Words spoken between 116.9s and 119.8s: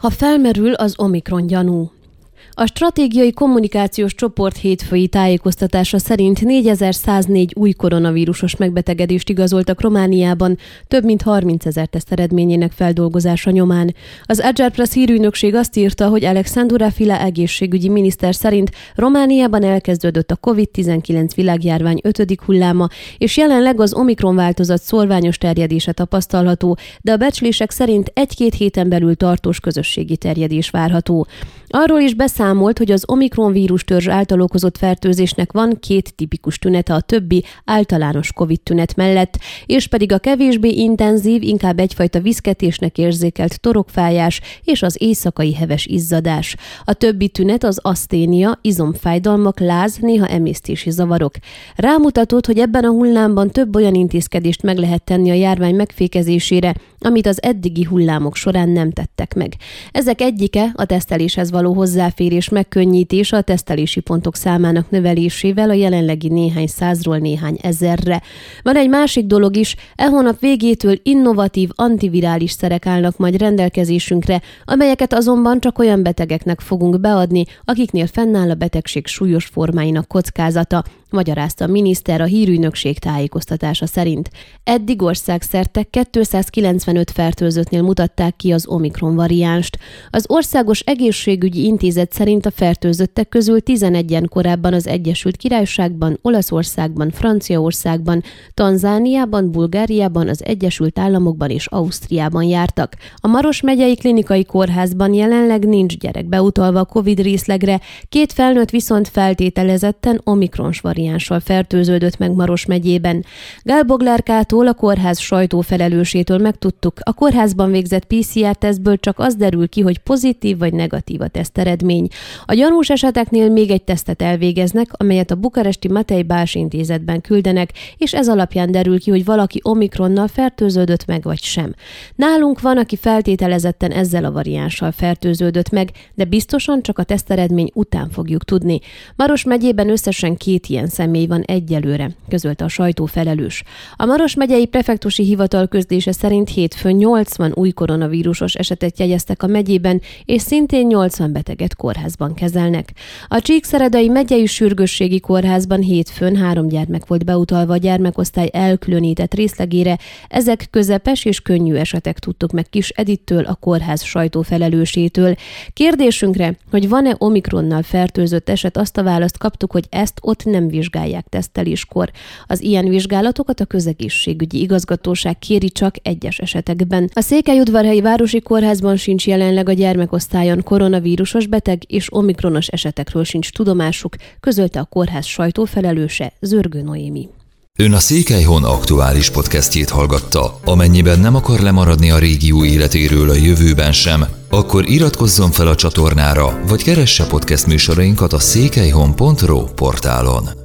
a kórházban végzett PCR-tesztből csak az derül ki,